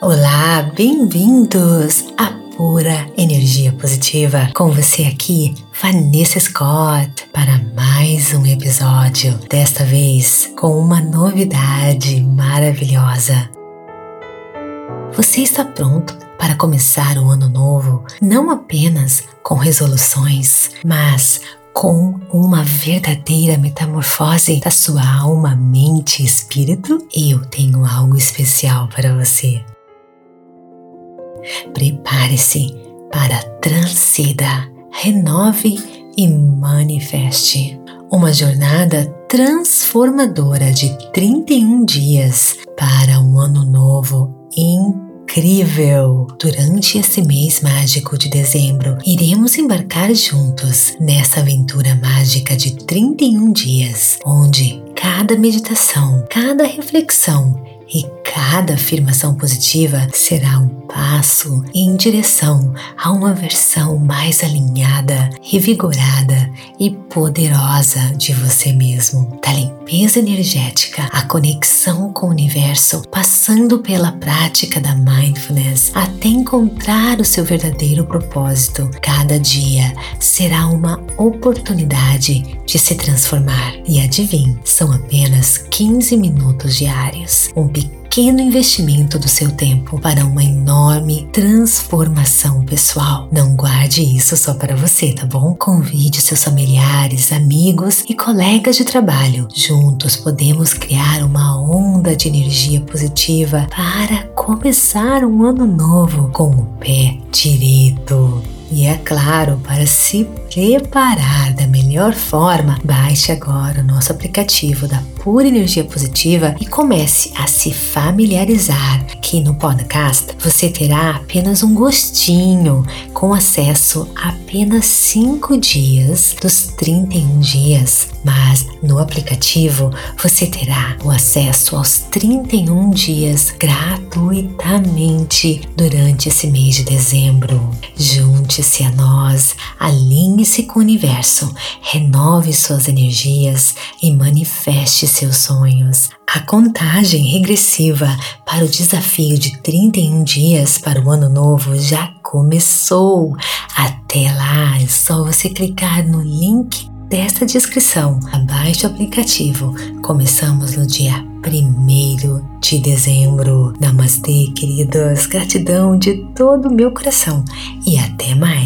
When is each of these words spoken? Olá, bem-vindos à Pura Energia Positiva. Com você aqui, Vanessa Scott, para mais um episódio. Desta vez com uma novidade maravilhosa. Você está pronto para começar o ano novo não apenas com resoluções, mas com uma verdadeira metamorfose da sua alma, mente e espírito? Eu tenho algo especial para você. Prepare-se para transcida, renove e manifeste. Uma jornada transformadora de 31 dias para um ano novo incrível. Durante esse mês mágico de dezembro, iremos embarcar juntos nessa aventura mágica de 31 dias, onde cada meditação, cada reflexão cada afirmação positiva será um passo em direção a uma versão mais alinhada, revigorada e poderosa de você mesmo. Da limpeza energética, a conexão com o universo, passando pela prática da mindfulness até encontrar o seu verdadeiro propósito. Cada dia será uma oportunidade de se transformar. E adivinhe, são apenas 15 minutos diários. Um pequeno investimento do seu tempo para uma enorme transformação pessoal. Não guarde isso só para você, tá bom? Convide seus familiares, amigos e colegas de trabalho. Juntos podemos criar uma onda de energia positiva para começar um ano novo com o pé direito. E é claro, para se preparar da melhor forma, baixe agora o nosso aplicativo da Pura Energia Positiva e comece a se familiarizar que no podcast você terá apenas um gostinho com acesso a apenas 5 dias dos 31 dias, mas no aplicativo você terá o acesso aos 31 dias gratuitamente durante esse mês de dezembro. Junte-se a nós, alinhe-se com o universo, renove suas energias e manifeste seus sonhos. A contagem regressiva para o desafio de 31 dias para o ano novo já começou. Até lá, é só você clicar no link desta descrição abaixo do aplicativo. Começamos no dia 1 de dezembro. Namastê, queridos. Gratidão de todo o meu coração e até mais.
Olá, 0.00 0.62
bem-vindos 0.76 2.04
à 2.16 2.30
Pura 2.56 3.10
Energia 3.16 3.72
Positiva. 3.72 4.48
Com 4.54 4.70
você 4.70 5.02
aqui, 5.02 5.56
Vanessa 5.82 6.38
Scott, 6.38 7.26
para 7.32 7.58
mais 7.74 8.32
um 8.32 8.46
episódio. 8.46 9.36
Desta 9.50 9.84
vez 9.84 10.52
com 10.56 10.78
uma 10.78 11.00
novidade 11.00 12.22
maravilhosa. 12.22 13.50
Você 15.14 15.40
está 15.40 15.64
pronto 15.64 16.16
para 16.38 16.54
começar 16.54 17.18
o 17.18 17.28
ano 17.28 17.48
novo 17.48 18.04
não 18.22 18.50
apenas 18.50 19.24
com 19.42 19.56
resoluções, 19.56 20.70
mas 20.84 21.40
com 21.72 22.20
uma 22.32 22.62
verdadeira 22.62 23.58
metamorfose 23.58 24.60
da 24.60 24.70
sua 24.70 25.02
alma, 25.04 25.56
mente 25.56 26.22
e 26.22 26.26
espírito? 26.26 27.04
Eu 27.12 27.44
tenho 27.46 27.84
algo 27.84 28.16
especial 28.16 28.86
para 28.94 29.12
você. 29.12 29.60
Prepare-se 31.72 32.74
para 33.10 33.42
transcida, 33.60 34.70
renove 34.90 35.76
e 36.16 36.28
manifeste. 36.28 37.78
Uma 38.10 38.32
jornada 38.32 39.04
transformadora 39.28 40.72
de 40.72 40.96
31 41.12 41.84
dias 41.84 42.56
para 42.76 43.20
um 43.20 43.38
ano 43.38 43.64
novo 43.64 44.34
incrível. 44.56 46.26
Durante 46.40 46.98
esse 46.98 47.22
mês 47.22 47.60
mágico 47.60 48.16
de 48.16 48.30
dezembro, 48.30 48.96
iremos 49.04 49.58
embarcar 49.58 50.14
juntos 50.14 50.94
nessa 50.98 51.40
aventura 51.40 51.94
mágica 51.96 52.56
de 52.56 52.74
31 52.76 53.52
dias, 53.52 54.18
onde 54.24 54.82
cada 54.96 55.36
meditação, 55.36 56.24
cada 56.30 56.64
reflexão 56.64 57.67
cada 58.38 58.74
afirmação 58.74 59.34
positiva 59.34 60.06
será 60.12 60.60
um 60.60 60.68
passo 60.68 61.64
em 61.74 61.96
direção 61.96 62.72
a 62.96 63.10
uma 63.10 63.34
versão 63.34 63.98
mais 63.98 64.44
alinhada, 64.44 65.28
revigorada 65.42 66.48
e 66.78 66.90
poderosa 66.90 68.00
de 68.16 68.32
você 68.32 68.72
mesmo. 68.72 69.38
Da 69.42 69.52
limpeza 69.52 70.20
energética, 70.20 71.08
a 71.12 71.22
conexão 71.22 72.12
com 72.12 72.26
o 72.26 72.30
universo, 72.30 73.02
passando 73.10 73.80
pela 73.80 74.12
prática 74.12 74.80
da 74.80 74.94
mindfulness 74.94 75.90
até 75.94 76.28
encontrar 76.28 77.20
o 77.20 77.24
seu 77.24 77.44
verdadeiro 77.44 78.04
propósito. 78.04 78.88
Cada 79.02 79.38
dia 79.38 79.92
será 80.20 80.68
uma 80.68 81.00
oportunidade 81.16 82.56
de 82.64 82.78
se 82.78 82.94
transformar. 82.94 83.74
E 83.86 84.00
adivinhe, 84.00 84.56
são 84.64 84.92
apenas 84.92 85.58
15 85.58 86.16
minutos 86.16 86.76
diários. 86.76 87.48
Um 87.56 87.66
pequeno 87.66 88.07
investimento 88.40 89.18
do 89.18 89.28
seu 89.28 89.50
tempo 89.50 90.00
para 90.00 90.24
uma 90.24 90.42
enorme 90.42 91.28
transformação 91.32 92.64
pessoal. 92.64 93.28
Não 93.30 93.54
guarde 93.54 94.02
isso 94.02 94.36
só 94.36 94.54
para 94.54 94.74
você, 94.74 95.12
tá 95.12 95.26
bom? 95.26 95.54
Convide 95.54 96.20
seus 96.20 96.42
familiares, 96.42 97.30
amigos 97.32 98.04
e 98.08 98.14
colegas 98.14 98.76
de 98.76 98.84
trabalho. 98.84 99.46
Juntos 99.54 100.16
podemos 100.16 100.72
criar 100.72 101.22
uma 101.22 101.60
onda 101.60 102.16
de 102.16 102.28
energia 102.28 102.80
positiva 102.80 103.68
para 103.70 104.24
começar 104.34 105.24
um 105.24 105.44
ano 105.44 105.66
novo 105.66 106.30
com 106.32 106.48
o 106.50 106.66
pé 106.80 107.18
direito. 107.30 108.42
E 108.70 108.84
é 108.84 108.96
claro, 108.96 109.60
para 109.66 109.86
se 109.86 110.28
preparar 110.58 111.54
da 111.54 111.68
melhor 111.68 112.12
forma, 112.12 112.80
baixe 112.82 113.30
agora 113.30 113.80
o 113.80 113.84
nosso 113.84 114.10
aplicativo 114.10 114.88
da 114.88 115.00
Pura 115.22 115.46
Energia 115.46 115.84
Positiva 115.84 116.56
e 116.60 116.66
comece 116.66 117.32
a 117.36 117.46
se 117.46 117.72
familiarizar 117.72 119.06
que 119.22 119.40
no 119.40 119.54
podcast 119.54 120.34
você 120.40 120.68
terá 120.68 121.10
apenas 121.10 121.62
um 121.62 121.72
gostinho 121.72 122.84
com 123.12 123.32
acesso 123.32 124.10
a 124.16 124.32
apenas 124.48 124.86
5 124.86 125.58
dias 125.58 126.34
dos 126.40 126.68
31 126.68 127.40
dias, 127.40 128.08
mas 128.24 128.66
no 128.82 128.98
aplicativo 128.98 129.90
você 130.16 130.46
terá 130.46 130.96
o 131.04 131.10
acesso 131.10 131.76
aos 131.76 131.98
31 132.10 132.88
dias 132.88 133.52
gratuitamente 133.58 135.68
durante 135.76 136.30
esse 136.30 136.46
mês 136.46 136.76
de 136.76 136.84
dezembro. 136.84 137.60
Junte-se 137.94 138.84
a 138.84 138.90
nós, 138.92 139.54
alinhe-se 140.48 140.62
com 140.62 140.78
o 140.78 140.82
universo, 140.82 141.54
renove 141.82 142.52
suas 142.54 142.88
energias 142.88 143.74
e 144.02 144.10
manifeste 144.10 145.06
seus 145.06 145.36
sonhos. 145.36 146.08
A 146.34 146.40
contagem 146.40 147.22
regressiva 147.22 148.08
para 148.46 148.64
o 148.64 148.68
desafio 148.68 149.38
de 149.38 149.58
31 149.58 150.24
dias 150.24 150.78
para 150.78 151.02
o 151.02 151.10
ano 151.10 151.28
novo 151.28 151.78
já 151.78 152.08
começou. 152.22 153.36
Até 153.76 154.32
lá, 154.32 154.80
é 154.80 154.86
só 154.86 155.22
você 155.22 155.50
clicar 155.50 156.06
no 156.06 156.22
link 156.22 156.88
desta 157.08 157.44
descrição 157.44 158.18
abaixo 158.32 158.82
do 158.82 158.94
aplicativo. 158.94 159.74
Começamos 160.02 160.76
no 160.76 160.86
dia 160.86 161.24
1 161.46 162.60
de 162.60 162.78
dezembro. 162.78 163.72
Namastê, 163.80 164.52
queridos. 164.54 165.26
Gratidão 165.26 165.98
de 165.98 166.26
todo 166.34 166.68
o 166.68 166.74
meu 166.74 166.90
coração 166.90 167.44
e 167.86 167.98
até 167.98 168.34
mais. 168.34 168.57